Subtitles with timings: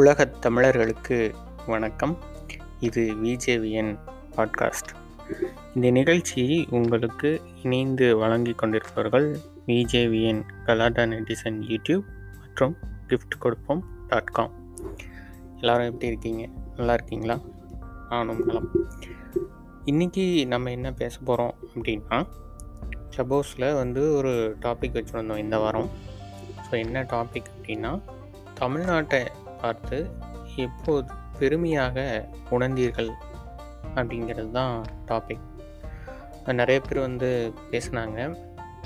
[0.00, 1.34] உலகத் தமிழர்களுக்கு
[1.66, 2.18] வணக்கம்.
[2.80, 3.98] இது விஜேவிஎன்
[4.36, 4.94] பாட்காஸ்ட்.
[5.74, 12.02] இந்த நிகழ்ச்சியை உங்களுக்கு இணைந்து வழங்கி கொண்டிருப்பவர்கள் விஜேவிஎன் கலாடா நெட்டிசன் யூடியூப்
[12.40, 12.76] மற்றும்
[13.08, 14.52] கிஃப்ட் கொடுப்போம் டாட் காம்
[15.60, 16.48] எல்லோரும் எப்படி இருக்கீங்க?
[16.76, 17.38] நல்லா இருக்கீங்களா?
[18.08, 18.70] நானும் நலம்.
[19.84, 22.26] இன்றைக்கி நம்ம என்ன பேச போகிறோம் அப்படின்னா
[23.10, 25.90] க்ளப் ஹவுஸில் வந்து ஒரு டாபிக் வச்சுருந்தோம் இந்த வாரம்.
[26.70, 28.00] ஸோ என்ன டாபிக் அப்படின்னா
[28.60, 29.26] தமிழ்நாட்டை
[29.62, 29.98] பார்த்து
[30.66, 31.96] எப்போது பெருமையாக
[32.56, 33.10] உணர்ந்தீர்கள்?
[33.98, 34.74] அப்படிங்கிறது தான்
[35.10, 35.46] டாபிக்
[36.58, 37.28] நிறைய பேர் வந்து
[37.72, 38.18] பேசினாங்க.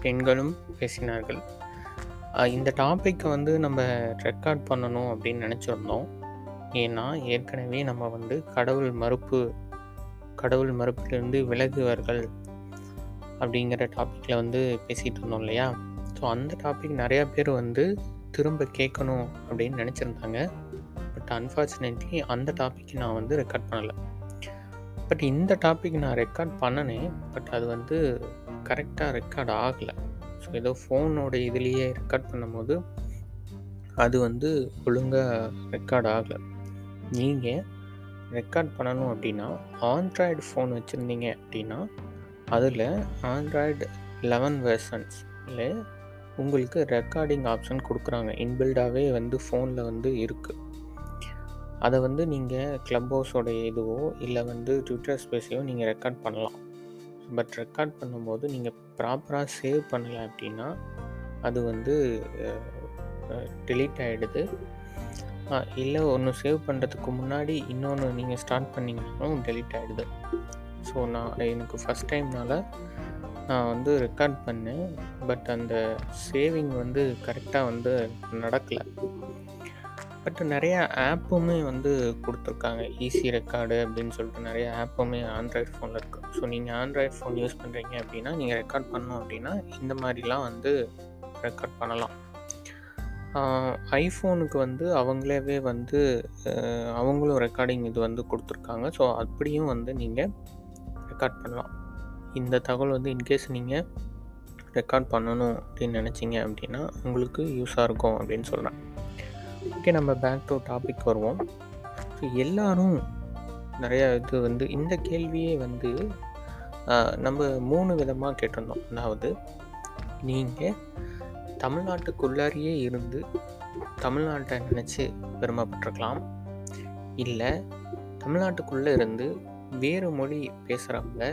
[0.03, 1.41] பெண்களும் பேசினார்கள்.
[2.57, 3.83] இந்த டாப்பிக்கை வந்து நம்ம
[4.27, 6.07] ரெக்கார்ட் பண்ணணும் அப்படின்னு நினச்சிருந்தோம்.
[6.83, 7.05] ஏன்னா
[7.35, 9.41] ஏற்கனவே நம்ம வந்து கடவுள் மறுப்பு
[10.41, 12.23] கடவுள் மறுப்பிலிருந்து விலகுவார்கள்
[13.43, 15.67] அப்படிங்கிற டாப்பிக்கில் வந்து பேசிகிட்டு இருந்தோம் இல்லையா?
[16.17, 17.85] ஸோ அந்த டாபிக் நிறையா பேர் வந்து
[18.37, 20.39] திரும்ப கேட்கணும் அப்படின்னு நினச்சிருந்தாங்க.
[21.25, 23.95] பட் அன்ஃபார்ச்சுனேட்லி அந்த டாபிக் நான் வந்து ரெக்கார்ட் பண்ணலை.
[25.09, 27.97] பட் இந்த டாபிக் நான் ரெக்கார்ட் பண்ணினேன் பட் அது வந்து
[28.69, 29.95] கரெக்டாக ரெக்கார்ட் ஆகலை.
[30.43, 32.77] ஸோ ஏதோ ஃபோனோட இதுலேயே ரெக்கார்ட் பண்ணும்போது
[34.05, 34.51] அது வந்து
[34.85, 35.39] ஒழுங்காக
[35.77, 36.39] ரெக்கார்ட் ஆகலை.
[37.21, 37.63] நீங்கள்
[38.39, 39.49] ரெக்கார்ட் பண்ணணும் அப்படின்னா
[39.93, 41.81] ஆண்ட்ராய்டு ஃபோன் வச்சுருந்தீங்க அப்படின்னா
[42.59, 42.87] அதில்
[43.33, 43.89] ஆண்ட்ராய்டு
[44.33, 45.67] லெவன் வெர்சன்ஸில்
[46.43, 48.31] உங்களுக்கு ரெக்கார்டிங் ஆப்ஷன் கொடுக்குறாங்க.
[48.45, 50.61] இன்பில்டாகவே வந்து ஃபோனில் வந்து இருக்குது
[51.87, 56.57] அதை வந்து நீங்கள் க்ளப் ஹவுஸோடைய இதுவோ இல்லை வந்து ட்விட்டர் ஸ்பேஸையோ நீங்கள் ரெக்கார்ட் பண்ணலாம்.
[57.37, 60.69] பட் ரெக்கார்ட் பண்ணும்போது நீங்கள் ப்ராப்பராக சேவ் பண்ணலை அப்படின்னா
[61.49, 61.95] அது வந்து
[63.69, 64.43] டெலீட் ஆகிடுது
[65.83, 70.05] இல்லை ஒன்று சேவ் பண்ணுறதுக்கு முன்னாடி இன்னொன்று நீங்கள் ஸ்டார்ட் பண்ணிங்கனாலும் டெலீட் ஆகிடுது
[70.89, 72.57] ஸோ நான் எனக்கு ஃபஸ்ட் டைம்னால்
[73.49, 74.85] நான் வந்து ரெக்கார்ட் பண்ணேன்.
[75.29, 75.75] பட் அந்த
[76.27, 77.93] சேவிங் வந்து கரெக்டாக வந்து
[78.43, 78.85] நடக்கலை.
[80.25, 81.91] பட் நிறையா ஆப்புமே வந்து
[82.27, 82.83] கொடுத்துருக்காங்க.
[83.07, 87.95] ஈஸி ரெக்கார்டு அப்படின்னு சொல்லிட்டு நிறைய ஆப்புமே ஆண்ட்ராய்டு ஃபோனில் இருக்குது ஸோ நீங்கள் ஆண்ட்ராய்டு ஃபோன் யூஸ் பண்ணுறீங்க
[88.03, 90.73] அப்படின்னா நீங்கள் ரெக்கார்ட் பண்ணோம் அப்படின்னா இந்த மாதிரிலாம் வந்து
[91.47, 92.15] ரெக்கார்ட் பண்ணலாம்.
[94.01, 96.01] ஐஃபோனுக்கு வந்து அவங்களே வந்து
[97.01, 98.89] அவங்களும் ரெக்கார்டிங் இது வந்து கொடுத்துருக்காங்க.
[98.99, 100.33] ஸோ அப்படியும் வந்து நீங்கள்
[101.11, 101.73] ரெக்கார்ட் பண்ணலாம்.
[102.41, 103.87] இந்த தகவல் வந்து இன்கேஸ் நீங்கள்
[104.79, 108.79] ரெக்கார்ட் பண்ணணும் அப்படின்னு நினச்சிங்க அப்படின்னா உங்களுக்கு யூஸாக இருக்கும் அப்படின்னு சொல்கிறேன்
[109.73, 111.41] ஓகே நம்ம பேக் டு டாபிக் வருவோம்.
[112.17, 112.97] ஸோ எல்லோரும்
[113.83, 115.91] நிறையா இது வந்து இந்த கேள்வியே வந்து
[117.27, 118.83] நம்ம மூணு விதமாக கேட்டிருந்தோம்.
[118.93, 119.29] அதாவது
[120.31, 120.77] நீங்கள்
[121.63, 123.21] தமிழ்நாட்டுக்குள்ளாரியே இருந்து
[124.05, 125.05] தமிழ்நாட்டை நினச்சி
[125.41, 126.21] பெருமைப்பட்டிருக்கலாம்.
[127.25, 127.51] இல்லை
[128.23, 129.27] தமிழ்நாட்டுக்குள்ளே இருந்து
[129.83, 130.39] வேறு மொழி
[130.69, 131.25] பேசுகிறவங்க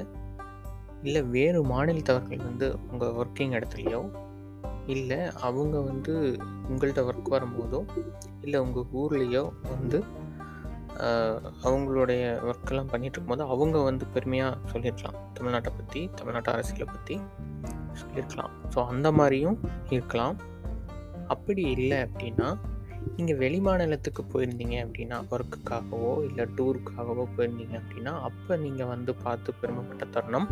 [1.08, 4.02] இல்லை வேறு மாநிலத்தவர்கள் வந்து உங்கள் ஒர்க்கிங் இடத்துலையோ
[4.94, 6.16] இல்லை அவங்க வந்து
[6.72, 7.80] உங்கள்கிட்ட ஒர்க் வரும்போதோ
[8.46, 9.44] இல்லை உங்கள் ஊர்லேயோ
[9.74, 10.00] வந்து
[11.68, 17.16] அவங்களுடைய ஒர்க்கெல்லாம் பண்ணிகிட்டு இருக்கும்போது அவங்க வந்து பெருமையாக சொல்லியிருக்கலாம் தமிழ்நாட்டை பற்றி தமிழ்நாட்டு அரசியலை பற்றி
[18.02, 19.58] சொல்லியிருக்கலாம் ஸோ அந்த மாதிரியும்
[19.96, 20.36] இருக்கலாம்.
[21.34, 22.48] அப்படி இல்லை அப்படின்னா
[23.16, 30.06] நீங்கள் வெளி மாநிலத்துக்கு போயிருந்தீங்க அப்படின்னா ஒர்க்குக்காகவோ இல்லை டூருக்காகவோ போயிருந்தீங்க அப்படின்னா அப்போ நீங்கள் வந்து பார்த்து பெருமைப்பட்ட
[30.16, 30.50] தருணம்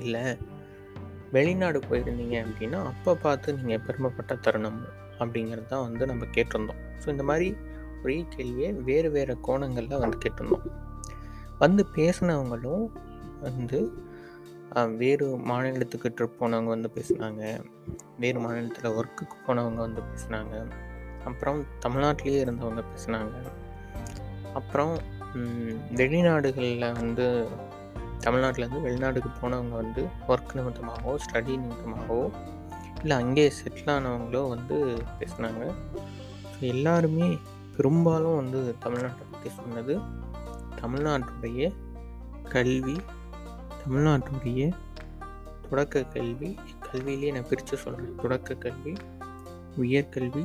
[0.00, 0.24] இல்லை.
[1.36, 4.80] வெளிநாடு போயிருந்தீங்க அப்படின்னா அப்போ பார்த்து நீங்கள் பெருமைப்பட்ட தருணம்
[5.20, 6.80] அப்படிங்கிறது தான் வந்து நம்ம கேட்டிருந்தோம்.
[7.02, 7.48] ஸோ இந்த மாதிரி
[8.02, 10.66] ஒரே கேள்வியை வேறு வேறு கோணங்களில் வந்து கேட்டிருந்தோம்.
[11.64, 12.86] வந்து பேசினவங்களும்
[13.46, 13.78] வந்து
[15.00, 17.42] வேறு மாநிலத்துக்கு ட்ரிப் போனவங்க வந்து பேசினாங்க.
[18.22, 20.54] வேறு மாநிலத்தில் ஒர்க்குக்கு போனவங்க வந்து பேசினாங்க.
[21.28, 23.36] அப்புறம் தமிழ்நாட்டிலேயே இருந்தவங்க பேசினாங்க.
[24.60, 24.94] அப்புறம்
[26.00, 27.26] வெளிநாடுகளில் வந்து
[28.22, 32.32] தமிழ்நாட்டிலேருந்து வெளிநாட்டுக்கு போனவங்க வந்து ஒர்க் நிமித்தமாகவோ ஸ்டடி நிமித்தமாகவோ
[33.02, 34.76] இல்லை அங்கேயே செட்டில் ஆனவங்களோ வந்து
[35.20, 35.62] பேசினாங்க.
[36.52, 37.38] ஸோ எல்லாருமே
[37.76, 39.98] பெரும்பாலும் வந்து தமிழ்நாட்டை பற்றி சொன்னது
[40.82, 41.72] தமிழ்நாட்டுடைய
[42.48, 42.96] கல்வி
[43.84, 44.72] தமிழ்நாட்டுடைய
[45.70, 46.58] தொடக்க கல்வி
[46.92, 48.92] கல்வியிலேயே நான் பிரித்து சொல்கிறேன் தொடக்க கல்வி
[49.76, 50.44] உயர்கல்வி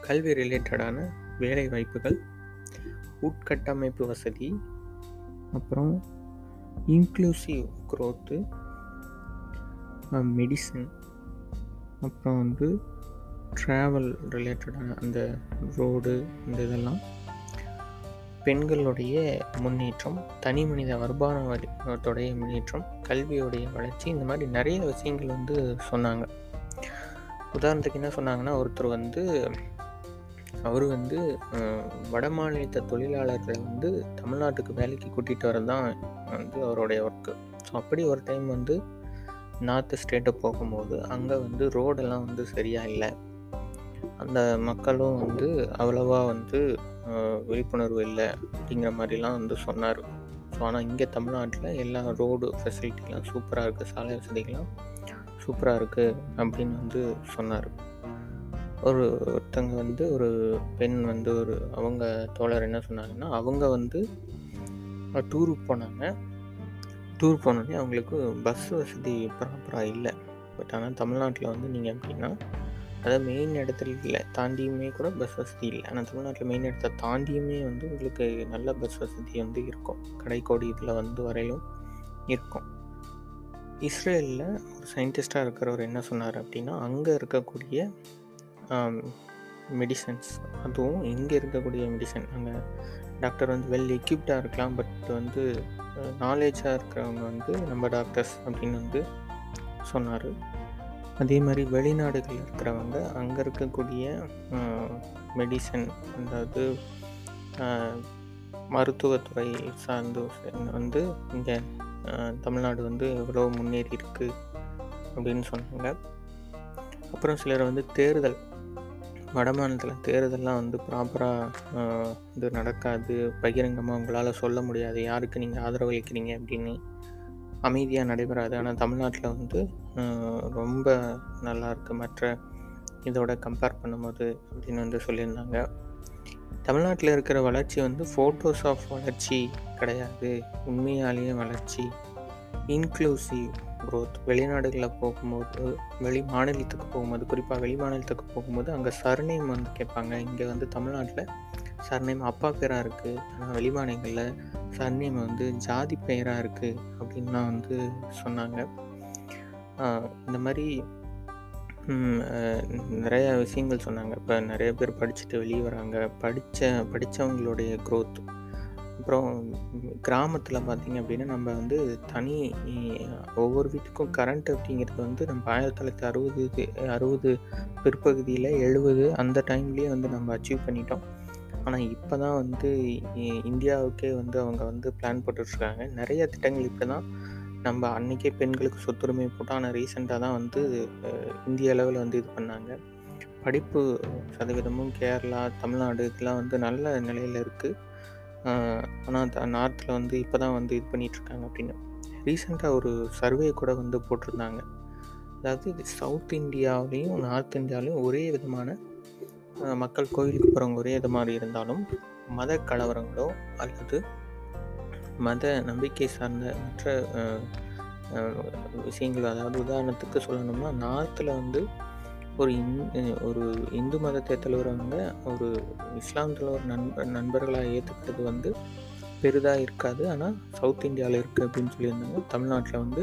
[0.00, 0.96] கல்வி ரிலேட்டடான
[1.38, 2.16] வேலை வாய்ப்புகள்
[3.22, 4.48] உட்கட்டமைப்பு வசதி
[5.52, 6.04] அப்புறம்
[6.86, 8.44] இன்க்ளூசிவ் க்ரோத்து
[10.12, 10.88] மெடிசன்
[12.00, 12.82] அப்புறம் வந்து
[13.54, 15.38] ட்ராவல் ரிலேட்டடான அந்த
[15.76, 16.98] ரோடு இந்த இதெல்லாம்
[18.44, 26.28] பெண்களுடைய முன்னேற்றம் தனி மனித வருமானத்தோடைய முன்னேற்றம் கல்வியோடைய வளர்ச்சி இந்த மாதிரி நிறைய விஷயங்கள் வந்து சொன்னாங்க.
[27.52, 29.50] உதாரணத்துக்கு என்ன சொன்னாங்கன்னா ஒருத்தர் வந்து
[30.68, 31.18] அவர் வந்து
[32.12, 33.88] வட மாநிலத்த தொழிலாளர்களை வந்து
[34.20, 37.32] தமிழ்நாட்டுக்கு வேலைக்கு கூட்டிகிட்டு வரதான் தான் வந்து அவருடைய ஒர்க்கு
[37.66, 38.74] ஸோ அப்படி ஒரு டைம் வந்து
[39.68, 43.10] நார்த்து ஸ்டேட்டு போகும்போது அங்கே வந்து ரோடெல்லாம் வந்து சரியாக இல்லை.
[44.22, 45.48] அந்த மக்களும் வந்து
[45.82, 46.60] அவ்வளவா வந்து
[47.48, 50.00] விழிப்புணர்வு இல்லை அப்படிங்கிற மாதிரிலாம் வந்து சொன்னார்.
[50.54, 54.70] ஸோ ஆனால் இங்கே தமிழ்நாட்டில் எல்லா ரோடு ஃபெசிலிட்டிலாம் சூப்பராக இருக்குது சாலை வசதிகள்லாம்
[55.44, 57.02] சூப்பராக இருக்குது அப்படின்னு வந்து
[57.34, 57.68] சொன்னார்.
[58.88, 60.28] ஒரு ஒருத்தங்க வந்து ஒரு
[60.78, 62.04] பெண் வந்து ஒரு அவங்க
[62.36, 64.00] தோழர் என்ன சொன்னாங்கன்னா அவங்க வந்து
[65.32, 66.02] டூருக்கு போனாங்க.
[67.20, 70.12] டூர் போனோடனே அவங்களுக்கு பஸ் வசதி ப்ராப்பராக இல்லை.
[70.56, 72.30] பட் ஆனால் தமிழ்நாட்டில் வந்து நீங்கள் எப்படின்னா
[73.02, 75.84] அதாவது மெயின் இடத்துல இல்லை தாண்டியுமே கூட பஸ் வசதி இல்லை.
[75.90, 80.00] ஆனால் தமிழ்நாட்டில் மெயின் இடத்த தாண்டியுமே வந்து உங்களுக்கு நல்ல பஸ் வசதி வந்து இருக்கும்.
[80.22, 81.64] கடைக்கோடி இதில் வந்து வரையிலும்
[82.34, 82.66] இருக்கும்.
[83.88, 87.80] இஸ்ரேலில் ஒரு சயின்டிஸ்டாக இருக்கிறவர் என்ன சொன்னார் அப்படின்னா அங்கே இருக்கக்கூடிய
[89.80, 90.30] மெடிசன்ஸ்
[90.64, 92.54] அதுவும் இங்கே இருக்கக்கூடிய மெடிசன் அங்கே
[93.22, 95.42] டாக்டர் வந்து வெல் எக்யூப்டாக இருக்கலாம் பட் வந்து
[96.22, 99.00] நாலேஜாக இருக்கிறவங்க வந்து நம்ம டாக்டர்ஸ் அப்படின்னு வந்து
[99.90, 100.30] சொன்னார்.
[101.22, 104.04] அதே மாதிரி வெளிநாடுகள் இருக்கிறவங்க அங்கே இருக்கக்கூடிய
[105.40, 105.86] மெடிசன்
[106.20, 106.62] அதாவது
[108.74, 109.48] மருத்துவத்துறை
[109.84, 110.22] சார்ந்து
[110.78, 111.00] வந்து
[111.36, 111.56] இங்கே
[112.46, 114.36] தமிழ்நாடு வந்து எவ்வளோ முன்னேறி இருக்குது
[115.16, 115.90] அப்படின்னு சொன்னாங்க.
[117.14, 118.38] அப்புறம் சிலர் வந்து தேர்தல்
[119.34, 124.98] வட மாநிலத்தில் தேர்தல்லாம் வந்து ப்ராப்பராக இது நடக்காது பகிரங்கமாக உங்களால் சொல்ல முடியாது.
[125.10, 126.72] யாருக்கு நீங்கள் ஆதரவு அளிக்கிறீங்க அப்படின்னு
[127.68, 128.54] அமைதியாக நடைபெறாது.
[128.60, 129.60] ஆனால் தமிழ்நாட்டில் வந்து
[130.60, 130.96] ரொம்ப
[131.48, 132.32] நல்லா இருக்குது மற்ற
[133.08, 135.58] இதோட கம்பேர் பண்ணும்போது அப்படின்னு வந்து சொல்லியிருந்தாங்க.
[136.66, 139.38] தமிழ்நாட்டில் இருக்கிற வளர்ச்சி வந்து ஃபோட்டோஸ் ஆஃப் வளர்ச்சி
[139.80, 140.30] கிடையாது.
[140.70, 141.84] உண்மையாலேயே வளர்ச்சி.
[142.76, 143.52] இன்க்ளூசிவ்
[143.90, 145.62] க்ரோத் வெளிநாடுகளில் போகும்போது
[146.06, 150.12] வெளி மாநிலத்துக்கு போகும்போது குறிப்பாக வெளி மாநிலத்துக்கு போகும்போது அங்கே சர்நேம் வந்து கேட்பாங்க.
[150.28, 151.32] இங்கே வந்து தமிழ்நாட்டில்
[151.88, 154.34] சர்நேம் அப்பா பேராக இருக்குது ஆனால் வெளி மாநிலங்களில்
[154.78, 157.76] சர்நேம் வந்து ஜாதி பெயராக இருக்குது அப்படின்லாம் வந்து
[158.22, 158.58] சொன்னாங்க.
[160.26, 160.66] இந்த மாதிரி
[163.04, 164.12] நிறைய விஷயங்கள் சொன்னாங்க.
[164.20, 165.96] இப்போ நிறைய பேர் படிச்சுட்டு வெளியே வராங்க.
[166.22, 168.20] படித்த படித்தவங்களுடைய க்ரோத்
[169.00, 169.28] அப்புறம்
[170.06, 171.76] கிராமத்தில் பார்த்திங்க அப்படின்னா நம்ம வந்து
[172.12, 172.34] தனி
[173.42, 176.64] ஒவ்வொரு வீட்டுக்கும் கரண்ட் அப்படிங்கிறது வந்து நம்ம ஆயிரத்தி தொள்ளாயிரத்தி அறுபது
[176.96, 177.30] அறுபது
[177.84, 181.04] பிற்பகுதியில் எழுபது அந்த டைம்லேயே வந்து நம்ம அச்சீவ் பண்ணிட்டோம்.
[181.64, 182.68] ஆனால் இப்போ தான் வந்து
[183.50, 185.84] இந்தியாவுக்கே வந்து அவங்க வந்து பிளான் போட்டுட்ருக்காங்க.
[186.00, 187.06] நிறைய திட்டங்கள் இப்போ தான்
[187.66, 189.58] நம்ம அன்றைக்கே பெண்களுக்கு சொத்துரிமை போட்டோம்.
[189.58, 190.62] ஆனால் ரீசெண்டாக தான் வந்து
[191.50, 192.72] இந்திய அளவில் வந்து இது பண்ணாங்க.
[193.44, 193.80] படிப்பு
[194.36, 197.76] சதவீதமும் கேரளா தமிழ்நாடு இதெல்லாம் வந்து நல்ல நிலையில் இருக்குது
[199.06, 201.74] ஆனால் நார்த்தில் வந்து இப்போ தான் வந்து இது பண்ணிகிட்ருக்காங்க அப்படின்னு.
[202.26, 204.60] ரீசெண்டாக ஒரு சர்வே கூட வந்து போட்டிருந்தாங்க.
[205.38, 208.76] அதாவது சவுத் இந்தியாவிலையும் நார்த் இந்தியாவிலையும் ஒரே விதமான
[209.82, 211.82] மக்கள் கோவிலுக்கு போகிறவங்க ஒரே இது மாதிரி இருந்தாலும்
[212.38, 213.26] மத கலவரங்களோ
[213.62, 213.98] அல்லது
[215.26, 216.92] மத நம்பிக்கை சார்ந்த மற்ற
[218.84, 221.60] விஷயங்கள் அதாவது உதாரணத்துக்கு சொல்லணும்னா நார்த்தில் வந்து
[222.38, 222.74] ஒரு இந்
[223.28, 223.44] ஒரு
[223.78, 225.48] இந்து மதத்தை தலைவரவங்க ஒரு
[225.96, 228.50] இஸ்லாம் தலைவர் நண்பர் நண்பர்களாக ஏற்றுக்கிறது வந்து
[229.22, 230.02] பெரிதாக இருக்காது.
[230.10, 232.20] ஆனால் சவுத் இந்தியாவில் இருக்குது அப்படின்னு சொல்லியிருந்தாங்க.
[232.34, 233.02] தமிழ்நாட்டில் வந்து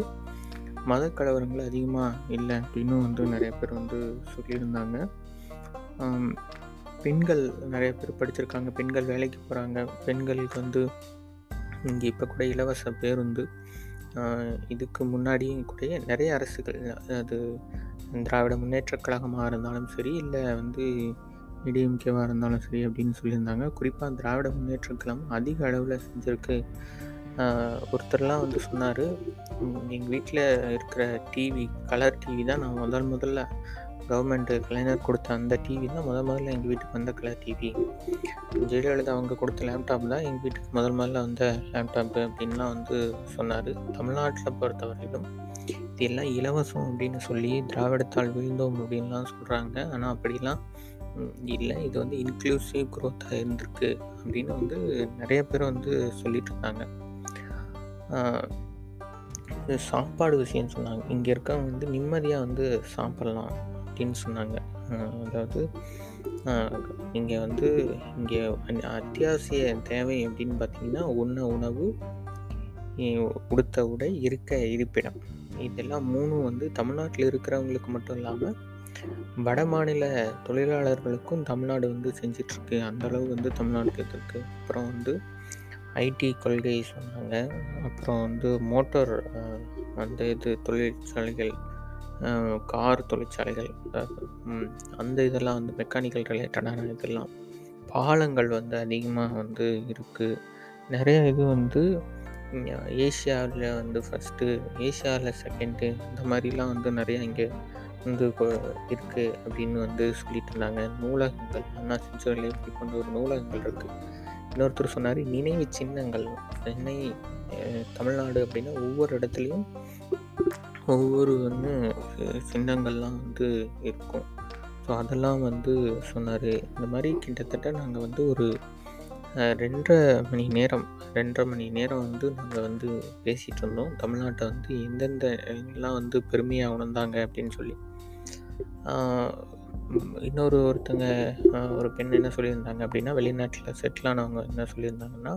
[0.92, 4.00] மத கலவரங்கள் அதிகமாக இல்லை அப்படின்னு வந்து நிறைய பேர் வந்து
[4.34, 4.98] சொல்லியிருந்தாங்க.
[7.04, 7.44] பெண்கள்
[7.74, 8.70] நிறைய பேர் படிச்சிருக்காங்க.
[8.80, 10.82] பெண்கள் வேலைக்கு போகிறாங்க பெண்களுக்கு வந்து
[11.90, 13.44] இங்கே இப்போ கூட இலவச பேருந்து
[14.68, 16.80] இதுக்கு முன்னாடியும் கூட நிறைய அரசுகள்
[17.20, 17.38] அது
[18.28, 20.84] திராவிட முன்னேற்றக் கழகமாக இருந்தாலும் சரி இல்லை வந்து
[21.70, 23.66] இடிஎம்கேவாக இருந்தாலும் சரி அப்படின்னு சொல்லியிருந்தாங்க.
[23.80, 26.58] குறிப்பாக திராவிட முன்னேற்ற கழகம் அதிக அளவில் செஞ்சுருக்கு.
[27.94, 29.04] ஒருத்தர்லாம் வந்து சொன்னார்
[29.96, 30.42] எங்கள் வீட்டில்
[30.76, 33.42] இருக்கிற டிவி கலர் டிவி தான் நான் முதல் முதல்ல
[34.10, 37.70] கவர்மெண்ட்டு கலைஞர் கொடுத்த அந்த டிவி தான் முதல் முதல்ல எங்கள் வீட்டுக்கு வந்த கலர் டிவி.
[38.72, 43.00] ஜெயலலிதா அவங்க கொடுத்த லேப்டாப் தான் எங்கள் வீட்டுக்கு முதல் முதல்ல வந்த லேப்டாப்பு அப்படின்லாம் வந்து
[43.36, 43.72] சொன்னார்.
[43.98, 45.28] தமிழ்நாட்டில் பொறுத்தவரையிலும்
[46.06, 50.62] எல்லாம் இலவசம் அப்படின்னு சொல்லி திராவிடத்தால் விழுந்தோம் அப்படின்லாம் சொல்கிறாங்க ஆனால் அப்படிலாம்
[51.56, 51.76] இல்லை.
[51.88, 53.90] இது வந்து இன்க்ளூசிவ் க்ரோத்தாக இருந்திருக்கு
[54.22, 54.78] அப்படின்னு வந்து
[55.22, 56.84] நிறைய பேர் வந்து சொல்லிட்டு இருந்தாங்க
[59.88, 61.02] சாப்பாடு விஷயம் சொன்னாங்க.
[61.14, 64.58] இங்கே இருக்கவங்க வந்து நிம்மதியாக வந்து சாப்பிட்லாம் அப்படின்னு சொன்னாங்க.
[65.26, 65.62] அதாவது
[67.20, 67.68] இங்கே வந்து
[68.20, 68.40] இங்கே
[69.00, 71.88] அத்தியாவசிய தேவை அப்படின்னு பார்த்தீங்கன்னா உண்ண உணவு
[73.54, 75.20] உடுத்த உடை இருக்க இருப்பிடம்.
[75.66, 78.58] இதெல்லாம் மூணும் வந்து தமிழ்நாட்டில் இருக்கிறவங்களுக்கு மட்டும் இல்லாமல்
[79.46, 80.06] வட மாநில
[80.46, 82.78] தொழிலாளர்களுக்கும் தமிழ்நாடு வந்து செஞ்சிட்ருக்கு.
[82.90, 85.14] அந்தளவு வந்து தமிழ்நாட்டுக்கு இருக்குது அப்புறம் வந்து
[86.04, 87.36] ஐடி கொள்கை சொன்னாங்க.
[87.88, 89.16] அப்புறம் வந்து மோட்டார்
[90.04, 91.54] அந்த இது தொழிற்சாலைகள்
[92.72, 93.72] கார் தொழிற்சாலைகள்
[95.02, 97.32] அந்த இதெல்லாம் வந்து மெக்கானிக்கல் ரிலேட்டடான இதெல்லாம்
[97.92, 100.40] பாலங்கள் வந்து அதிகமாக வந்து இருக்குது
[100.94, 101.82] நிறைய இது வந்து
[103.06, 104.46] ஏஷியாவில் வந்து ஃபஸ்ட்டு
[104.88, 107.48] ஏஷியாவில் செகண்டு இந்த மாதிரிலாம் வந்து நிறையா இங்கே
[108.06, 108.26] வந்து
[108.94, 110.82] இருக்குது அப்படின்னு வந்து சொல்லிட்டு இருந்தாங்க.
[111.04, 113.96] நூலகங்கள் அண்ணா செஞ்சுரியில் இப்படி கொண்ட ஒரு நூலகங்கள் இருக்குது
[114.52, 116.28] இன்னொருத்தர் சொன்னார் நினைவு சின்னங்கள்
[116.64, 116.96] சென்னை
[117.98, 119.66] தமிழ்நாடு அப்படின்னா ஒவ்வொரு இடத்துலையும்
[120.94, 121.72] ஒவ்வொரு வந்து
[122.52, 123.48] சின்னங்கள்லாம் வந்து
[123.90, 124.26] இருக்கும்.
[124.84, 125.74] ஸோ அதெல்லாம் வந்து
[126.12, 126.52] சொன்னார்.
[126.74, 128.48] இந்த மாதிரி கிட்டத்தட்ட நாங்கள் வந்து ஒரு
[129.62, 129.98] ரெண்டரை
[130.30, 132.88] மணி நேரம் ரெண்டரை மணி நேரம் வந்து நாங்கள் வந்து
[133.24, 133.92] பேசிகிட்டு இருந்தோம்.
[134.04, 137.76] தமிழ்நாட்டை வந்து எந்தெந்த எல்லாம் வந்து பெருமையாக உணர்ந்தாங்க அப்படின்னு சொல்லி.
[140.28, 141.06] இன்னொரு ஒருத்தங்க
[141.78, 145.34] ஒரு பெண் என்ன சொல்லியிருந்தாங்க அப்படின்னா வெளிநாட்டில் செட்டில் ஆனவங்க என்ன சொல்லியிருந்தாங்கன்னா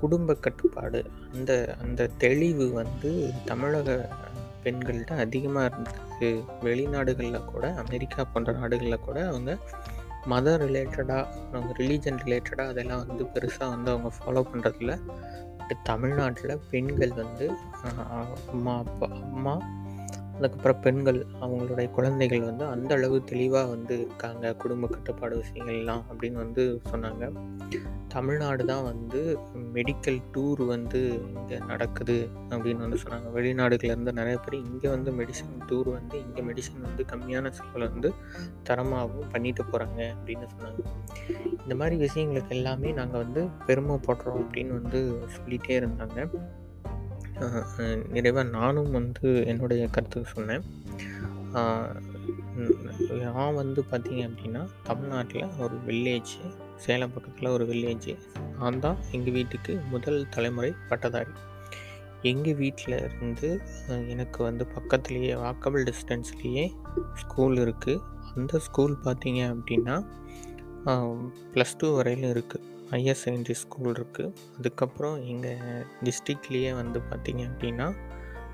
[0.00, 1.00] குடும்ப கட்டுப்பாடு
[1.34, 1.52] அந்த
[1.82, 3.10] அந்த தெளிவு வந்து
[3.44, 3.96] தமிழக
[4.64, 6.30] பெண்கள்கிட்ட அதிகமாக இருந்தது.
[6.62, 9.50] வெளிநாடுகளில் கூட அமெரிக்கா போன்ற நாடுகளில் கூட அவங்க
[10.26, 14.94] மத ரிலேட்டடாக அவங்க ரிலீஜன் ரிலேட்டடாக அதெல்லாம் வந்து பெருசாக வந்து அவங்க ஃபாலோ பண்ணுறதில்ல
[15.58, 17.50] பட் தமிழ்நாட்டில் பெண்கள் வந்து
[18.52, 19.54] அம்மா அப்பா அம்மா
[20.36, 24.52] அதுக்கப்புறம் பெண்கள் அவங்களுடைய குழந்தைகள் வந்து அந்த அளவு தெளிவாக வந்து இருக்காங்க.
[24.54, 27.32] குடும்ப கட்டுப்பாடு விஷயங்கள்லாம் அப்படின்னு வந்து சொன்னாங்க.
[28.08, 29.38] தமிழ்நாடு தான் வந்து
[29.74, 31.00] மெடிக்கல் டூர் வந்து
[31.36, 33.28] இங்கே நடக்குது அப்படின்னு வந்து சொன்னாங்க.
[33.38, 38.12] வெளிநாடுகள்லேருந்து நிறைய பேர் இங்கே வந்து மெடிசன் டூர் வந்து இங்கே மெடிசன் வந்து கம்மியான செலவில் வந்து
[38.70, 40.82] தரமாகவும் பண்ணிட்டு போகிறாங்க அப்படின்னு சொன்னாங்க.
[41.62, 45.00] இந்த மாதிரி விஷயங்களுக்கு எல்லாமே நாங்கள் வந்து பெருமைப்படுறோம் அப்படின்னு வந்து
[45.36, 46.28] சொல்லிகிட்டே இருந்தாங்க.
[48.14, 50.64] நிறைவாக நானும் வந்து என்னுடைய கருத்துக்கு சொன்னேன்.
[53.22, 56.34] நான் வந்து பார்த்தீங்க அப்படின்னா தமிழ்நாட்டில் ஒரு வில்லேஜ்
[56.84, 58.10] சேலம் பக்கத்தில் ஒரு வில்லேஜ்
[58.58, 61.34] நான் தான் எங்கள் வீட்டுக்கு முதல் தலைமுறை பட்டதாரி.
[62.30, 63.48] எங்கள் வீட்டில் இருந்து
[64.08, 66.64] எனக்கு வந்து பக்கத்துலேயே வாக்கபிள் டிஸ்டன்ஸ்லேயே
[67.14, 68.02] ஸ்கூல் இருக்குது
[68.34, 69.96] அந்த ஸ்கூல் பார்த்தீங்க அப்படின்னா
[71.54, 77.86] ப்ளஸ் டூ வரையிலும் இருக்குது ஹையர் செகண்டரி ஸ்கூல் இருக்குது அதுக்கப்புறம் எங்கள் டிஸ்ட்ரிக்ட்லேயே வந்து பார்த்திங்க அப்படின்னா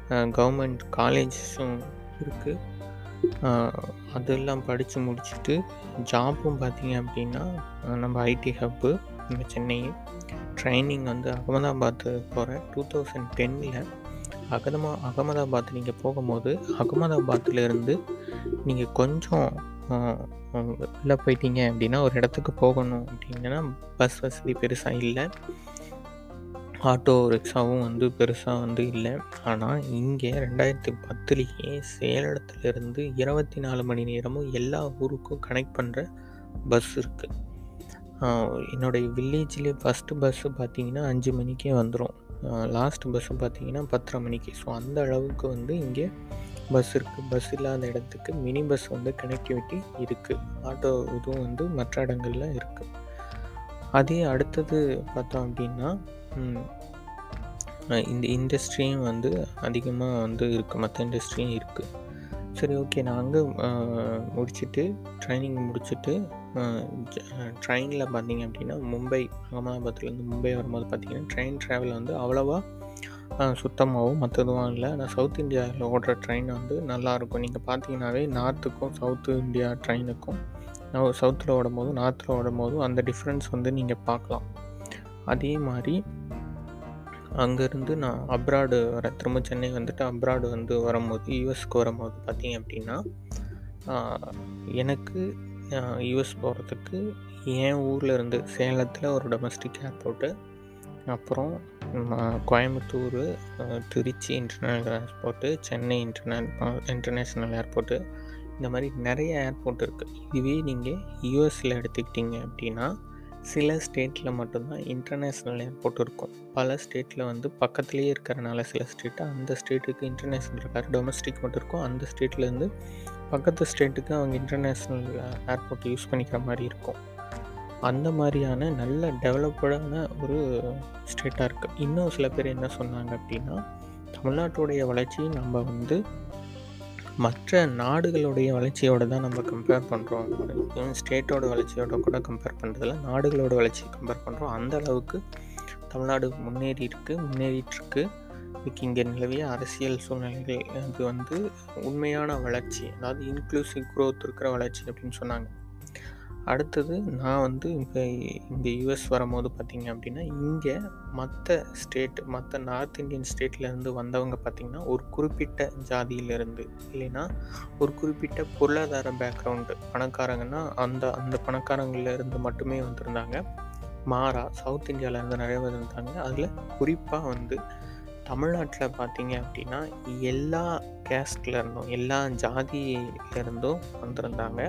[0.09, 1.79] கவர்மெண்ட் காலேஜஸும்
[2.21, 2.77] இருக்குது
[4.13, 5.55] அதெல்லாம் படித்து முடிச்சுட்டு
[6.03, 7.43] ஜாப்பும் பார்த்திங்க அப்படின்னா
[7.97, 9.91] நம்ம ஐடி ஹப்பு நம்ம சென்னை.
[10.55, 12.05] ட்ரைனிங் வந்து அகமதாபாத்
[12.35, 13.87] போகிறேன் டூ தௌசண்ட் டென்னில்
[14.51, 17.97] அகதமா அகமதாபாத் நீங்கள் போகும்போது அகமதாபாத்லேருந்து
[18.65, 19.51] நீங்கள் கொஞ்சம்
[21.01, 23.59] உள்ளே போயிட்டீங்க அப்படின்னா ஒரு இடத்துக்கு போகணும் அப்படிங்கன்னா
[24.01, 25.25] பஸ் வசதி பெருசாக இல்லை.
[26.91, 29.13] ஆட்டோ ரிக்ஷாவும் வந்து பெருசாக வந்து இல்லை.
[29.51, 36.05] ஆனால் இங்கே ரெண்டாயிரத்தி பத்துலேயே சேலத்துலேருந்து இருபத்தி நாலு மணி நேரமும் எல்லா ஊருக்கும் கனெக்ட் பண்ணுற
[36.73, 37.37] பஸ் இருக்குது
[38.75, 42.15] என்னுடைய வில்லேஜ்லேயே ஃபஸ்ட்டு பஸ்ஸு பார்த்தீங்கன்னா அஞ்சு மணிக்கே வந்துடும்
[42.77, 44.53] லாஸ்ட் பஸ்ஸு பார்த்தீங்கன்னா பத்தரை மணிக்கு.
[44.61, 46.07] ஸோ அந்த அளவுக்கு வந்து இங்கே
[46.73, 52.55] பஸ் இருக்குது பஸ் இல்லாத இடத்துக்கு மினி பஸ் வந்து கனெக்டிவிட்டி இருக்குது ஆட்டோ இதுவும் வந்து மற்ற இடங்களில்
[52.55, 52.95] இருக்குது
[53.93, 54.79] அதே அடுத்தது
[55.15, 55.91] பார்த்தோம் அப்படின்னா
[58.09, 62.07] இந்த இண்டஸ்ட்ரியும் வந்து அதிகமாக வந்து இருக்குது மற்ற இண்டஸ்ட்ரியும் இருக்குது
[62.53, 63.41] சரி ஓகே நான் அங்கே
[64.37, 64.83] முடிச்சுட்டு
[65.19, 66.13] ட்ரைனிங் முடிச்சுட்டு
[67.61, 72.59] ட்ரெயினில் பார்த்தீங்க அப்படின்னா மும்பை அகமதாபாத்லேருந்து மும்பை வரும்போது பார்த்தீங்கன்னா ட்ரெயின் ட்ராவல் வந்து அவ்வளோவா
[73.61, 74.91] சுத்தமாகவும் மற்றதும் இல்லை.
[74.91, 80.41] ஆனால் சவுத் இந்தியாவில் ஓடுற ட்ரெயின் வந்து நல்லாயிருக்கும் நீங்கள் பார்த்தீங்கன்னாவே நார்த்துக்கும் சவுத்து இந்தியா ட்ரெயினுக்கும்
[81.13, 84.47] சவுத்தில் ஓடும்போது நார்த்தில் ஓடும்போதும் அந்த டிஃப்ரென்ஸ் வந்து நீங்கள் பார்க்கலாம்
[85.25, 85.95] அதே மாதிரி
[87.37, 92.97] அங்கேருந்து நான் அப்ராடு வர திரும்ப சென்னை வந்துட்டு அப்ராடு வந்து வரும்போது யூஎஸ்க்கு வரும்போது பார்த்தீங்க அப்படின்னா
[94.75, 95.21] எனக்கு
[95.99, 96.99] யூஎஸ் போகிறதுக்கு
[97.45, 100.31] என் ஊரில் இருந்து சேலத்தில் ஒரு டொமஸ்டிக் ஏர்போர்ட்டு
[101.17, 101.53] அப்புறம்
[102.51, 103.21] Coimbatore
[103.89, 106.39] Trichy international airport Chennai inter
[106.95, 107.97] international airport
[108.57, 111.01] இந்த மாதிரி நிறைய ஏர்போர்ட் இருக்குது இதுவே நீங்கள்
[111.35, 112.87] யூஎஸில் எடுத்துக்கிட்டிங்க அப்படின்னா
[113.51, 116.33] சில ஸ்டேட்டில் மட்டும்தான் இன்டர்நேஷ்னல் ஏர்போர்ட் இருக்கும்.
[116.57, 121.85] பல ஸ்டேட்டில் வந்து பக்கத்துலேயே இருக்கிறனால சில ஸ்டேட்டு அந்த ஸ்டேட்டுக்கு இன்டர்நேஷ்னல் இருக்காது டொமஸ்டிக் மட்டும் இருக்கும்.
[121.89, 122.69] அந்த ஸ்டேட்லேருந்து
[123.31, 125.07] பக்கத்து ஸ்டேட்டுக்கு அவங்க இன்டர்நேஷ்னல்
[125.55, 127.01] ஏர்போர்ட் யூஸ் பண்ணிக்கிற மாதிரி இருக்கும்.
[127.81, 130.39] அந்த மாதிரியான நல்ல டெவலப்டான ஒரு
[131.05, 133.65] ஸ்டேட்டாக இருக்குது இன்னும் சில பேர் என்ன சொன்னாங்க அப்படின்னா
[134.13, 136.05] தமிழ்நாட்டுடைய வளர்ச்சி நம்ம வந்து
[137.17, 140.27] மற்ற நாடுகளுடைய வளர்ச்சியோடு தான் நம்ம கம்பேர் பண்ணுறோம்
[140.75, 145.23] ஈவன் ஸ்டேட்டோட வளர்ச்சியோட கூட கம்பேர் பண்ணுறதில்ல நாடுகளோட வளர்ச்சியை கம்பேர் பண்ணுறோம் அந்த அளவுக்கு
[145.89, 148.09] தமிழ்நாடு முன்னேறி இருக்குது முன்னேறிட்டுருக்கு
[148.61, 151.51] இதுக்கு இங்கே நிலவிய அரசியல் சூழ்நிலைகள் அது வந்து
[151.83, 155.47] உண்மையான வளர்ச்சி அதாவது இன்க்ளூசிவ் க்ரோத் இருக்கிற வளர்ச்சி அப்படின்னு சொன்னாங்க.
[156.49, 158.03] அடுத்தது நான் வந்து இப்போ
[158.51, 160.81] இங்கே யூஎஸ் வரும்போது பார்த்திங்க அப்படின்னா இங்கே
[161.13, 167.25] மற்ற ஸ்டேட் மற்ற நார்த் இந்தியன் ஸ்டேட்லேருந்து வந்தவங்க பார்த்திங்கன்னா ஒரு குறிப்பிட்ட ஜாதியிலேருந்து இல்லைன்னா
[167.79, 173.45] ஒரு குறிப்பிட்ட பொருளாதார பேக்ரவுண்டு பணக்காரங்கன்னா அந்த அந்த பணக்காரங்கள்லேருந்து மட்டுமே வந்திருந்தாங்க.
[174.05, 177.59] மாறா சவுத் இந்தியாவிலேருந்து நிறைய பேர் இருந்தாங்க அதில் குறிப்பாக வந்து
[178.25, 179.79] தமிழ்நாட்டில் பார்த்தீங்க அப்படின்னா
[180.21, 184.63] எல்லா கேஸ்ட்லேருந்தும் எல்லா ஜாதியிலேருந்தும் வந்திருந்தாங்க.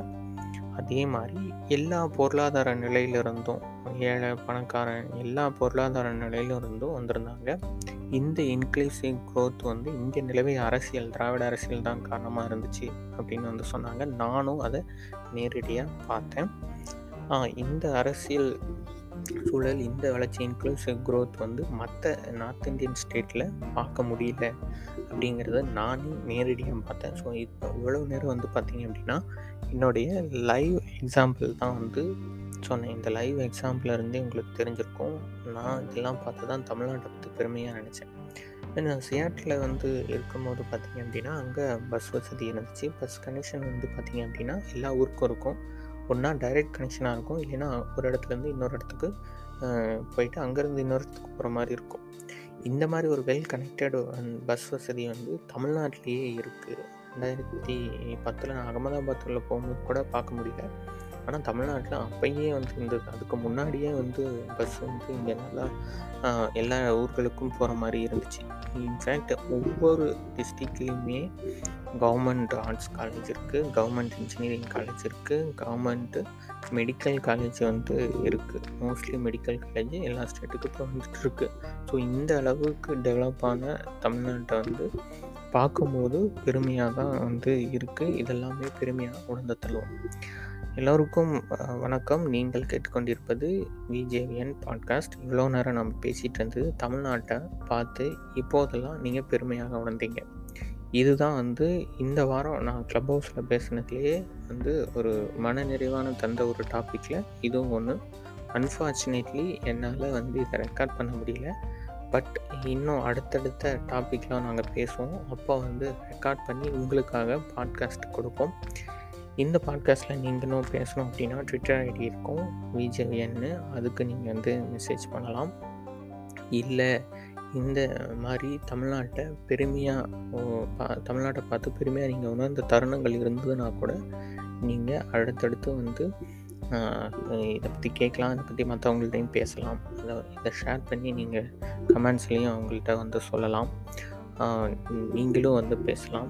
[0.80, 3.62] அதே மாதிரி எல்லா பொருளாதார நிலையிலிருந்தும்
[4.00, 7.50] ஏழை பணக்காரன் எல்லா பொருளாதார நிலையிலிருந்தும் வந்திருந்தாங்க.
[8.18, 14.06] இந்த இன்க்ளூசிவ் க்ரோத் வந்து இங்கே நிலவிய அரசியல் திராவிட அரசியல் தான் காரணமாக இருந்துச்சு அப்படின்னு வந்து சொன்னாங்க.
[14.24, 14.82] நானும் அதை
[15.34, 16.50] நேரடியாக பார்த்தேன்.
[17.56, 18.50] இந்த அரசியல்
[19.48, 22.12] சூழல் இந்த வளர்ச்சி இன்க்ளூசிவ் க்ரோத் வந்து மற்ற
[22.42, 23.46] நார்த் இந்தியன் ஸ்டேட்டில்
[23.78, 24.46] பார்க்க முடியல
[25.10, 27.16] அப்படிங்கிறத நானே நேரடியாக பார்த்தேன்.
[27.22, 29.18] ஸோ இப்போ இவ்வளோ நேரம் வந்து பார்த்தீங்க அப்படின்னா
[29.72, 30.22] என்னுடைய
[30.52, 32.04] லைவ் எக்ஸாம்பிள் தான் வந்து
[32.68, 32.94] சொன்னேன்.
[32.96, 35.18] இந்த லைவ் எக்ஸாம்பிள் இருந்தே உங்களுக்கு தெரிஞ்சிருக்கும்.
[35.58, 38.14] நான் இதெல்லாம் பார்த்து தான் தமிழ்நாட்டை பற்றி பெருமையாக நினச்சேன்.
[38.88, 42.88] நான் சியாட்டில் வந்து இருக்கும்போது பார்த்தீங்க அப்படின்னா அங்கே பஸ் வசதி இருந்துச்சு.
[43.00, 45.60] பஸ் கனெக்ஷன் வந்து பார்த்தீங்க அப்படின்னா எல்லா ஊருக்கும் இருக்கும்.
[46.14, 47.42] ஒன்றா டைரக்ட் கனெக்ஷனாக இருக்கும்.
[47.44, 49.10] இல்லைன்னா ஒரு இடத்துலேருந்து இன்னொரு இடத்துக்கு
[50.16, 52.06] போயிட்டு அங்கேருந்து இன்னொரு இடத்துக்கு போகிற மாதிரி இருக்கும்.
[52.70, 53.98] இந்த மாதிரி ஒரு வெல் கனெக்டட்
[54.48, 57.76] பஸ் வசதி வந்து தமிழ்நாட்டிலேயே இருக்குது ரெண்டாயிரத்தி
[58.26, 60.64] பத்தில் நான் அகமதாபாத்தில் போகும்போது கூட பார்க்க முடியல.
[61.26, 63.04] ஆனால் தமிழ்நாட்டில் அப்பயே வந்து இருந்தது.
[63.14, 64.24] அதுக்கு முன்னாடியே வந்து
[64.58, 65.66] பஸ் வந்து இங்கே நல்லா
[66.62, 68.42] எல்லா ஊர்களுக்கும் போகிற மாதிரி இருந்துச்சு.
[68.88, 70.06] இன்ஃபேக்ட் ஒவ்வொரு
[70.38, 71.22] டிஸ்ட்ரிக்ட்லேயுமே
[72.02, 76.24] கவர்மெண்ட் ஆர்ட்ஸ் காலேஜ் இருக்குது கவர்மெண்ட் இன்ஜினியரிங் காலேஜ் இருக்குது கவர்மெண்ட்டு
[76.72, 81.50] மெடிக்கல் காலேஜ் வந்து இருக்குது மோஸ்ட்லி மெடிக்கல் காலேஜ் எல்லா ஸ்டேட்டுக்கும் இப்போ வந்துட்டு இருக்குது
[81.92, 84.88] ஸோ இந்த அளவுக்கு டெவலப் ஆன தமிழ்நாட்டை வந்து
[85.52, 89.94] பார்க்கும்போது பெருமையாக தான் வந்து இருக்குது இதெல்லாமே பெருமையாக உணர்ந்து தள்ளுவோம்.
[90.76, 91.44] எல்லோருக்கும்
[91.80, 92.26] வணக்கம்.
[92.28, 100.22] நீங்கள் கேட்டுக்கொண்டிருப்பது விஜேவிஎன் பாட்காஸ்ட் இவ்வளோ நேரம் நம்ம பேசிகிட்டு இருந்தது தமிழ்நாட்டை பார்த்து இப்போதெல்லாம் நீங்கள் பெருமையாக உணர்ந்தீங்க.
[100.92, 107.26] இதுதான் வந்து இந்த வாரம் நான் க்ளப் ஹவுஸில் பேசினதுலேயே வந்து ஒரு மன நிறைவான தந்த ஒரு டாப்பிக்கில்
[107.42, 108.00] இதுவும் ஒன்று
[108.54, 111.52] அன்ஃபார்ச்சுனேட்லி என்னால் வந்து இதை ரெக்கார்ட் பண்ண முடியல.
[112.12, 115.20] பட் இன்னும் அடுத்தடுத்த டாப்பிக்லாம் நாங்கள் பேசுவோம்.
[115.30, 118.54] அப்போ வந்து ரெக்கார்ட் பண்ணி உங்களுக்காக பாட்காஸ்ட் கொடுப்போம்.
[119.36, 122.78] இந்த பாட்காஸ்ட்டில் நீங்களும் பேசணும் அப்படின்னா ட்விட்டர் ஐடி இருக்கும்.
[122.78, 125.52] விஜேஎன்னு அதுக்கு நீங்கள் வந்து மெசேஜ் பண்ணலாம்.
[126.50, 127.02] இல்லை
[127.60, 127.80] இந்த
[128.24, 130.42] மாதிரி தமிழ்நாட்டை பெருமையாக
[131.08, 133.94] தமிழ்நாட்டை பார்த்து பெருமையாக நீங்கள் உணர்ந்த தருணங்கள் இருந்ததுன்னா கூட
[134.68, 136.06] நீங்கள் அடுத்தடுத்து வந்து
[137.56, 139.80] இதை பற்றி கேட்கலாம் இதை பற்றி மற்றவங்கள்ட்டையும் பேசலாம்.
[140.00, 141.48] அதை இதை ஷேர் பண்ணி நீங்கள்
[141.94, 143.70] கமெண்ட்ஸ்லேயும் அவங்கள்ட்ட வந்து சொல்லலாம்.
[145.16, 146.30] நீங்களும் வந்து பேசலாம்.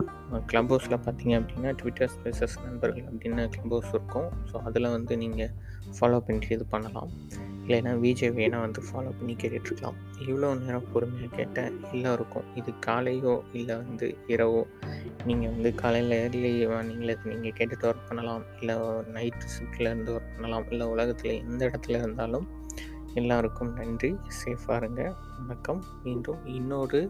[0.49, 4.29] க்ளப் ஹவுஸில் பார்த்தீங்க அப்படின்னா ட்விட்டர் ஸ்பேசஸ் நண்பர்கள் அப்படின்னு க்ளப் ஹவுஸ் இருக்கும்.
[4.51, 5.51] ஸோ அதில் வந்து நீங்கள்
[5.97, 7.11] ஃபாலோ பண்ணிட்டு இது பண்ணலாம்.
[7.69, 9.97] இல்லைன்னா விஜய் வேணால் வந்து ஃபாலோ பண்ணி கேட்டுட்ருக்கலாம்.
[10.19, 14.61] இவ்வளோ நேரம் பொறுமையாக கேட்டால் எல்லோருக்கும் இது காலையோ இல்லை வந்து இரவோ?
[15.25, 18.45] நீங்கள் வந்து காலையில் ஏர்லி மார்னிங்கில் நீங்கள் கேட்டுட்டு ஒர்க் பண்ணலாம்.
[18.59, 18.75] இல்லை
[19.17, 20.65] நைட்டு ஷிஃப்டில் இருந்து ஒர்க் பண்ணலாம்.
[20.69, 22.47] இல்லை உலகத்தில் எந்த இடத்துல இருந்தாலும்
[23.13, 24.11] எல்லாருக்கும் நன்றி.
[24.39, 25.03] சேஃபாக இருங்க.
[25.37, 25.83] வணக்கம்.
[26.03, 27.01] மீண்டும் இன்னொரு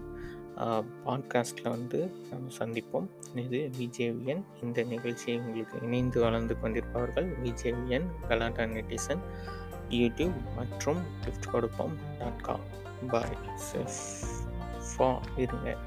[1.05, 3.07] பாட்காஸ்ட்டில் வந்து நம்ம சந்திப்போம்.
[3.45, 9.23] இது விஜேவியன் இந்த நிகழ்ச்சியை உங்களுக்கு இணைந்து வளர்ந்து கொண்டிருப்பவர்கள் விஜேவியன் கலாட்டா நெட்டிசன்
[9.89, 12.65] யூடியூப் மற்றும் கிஃப்ட் கொடுப்போம் டாட் காம்
[13.07, 13.99] பாய் சேஃப்
[14.89, 15.77] ஃபா இருங்க.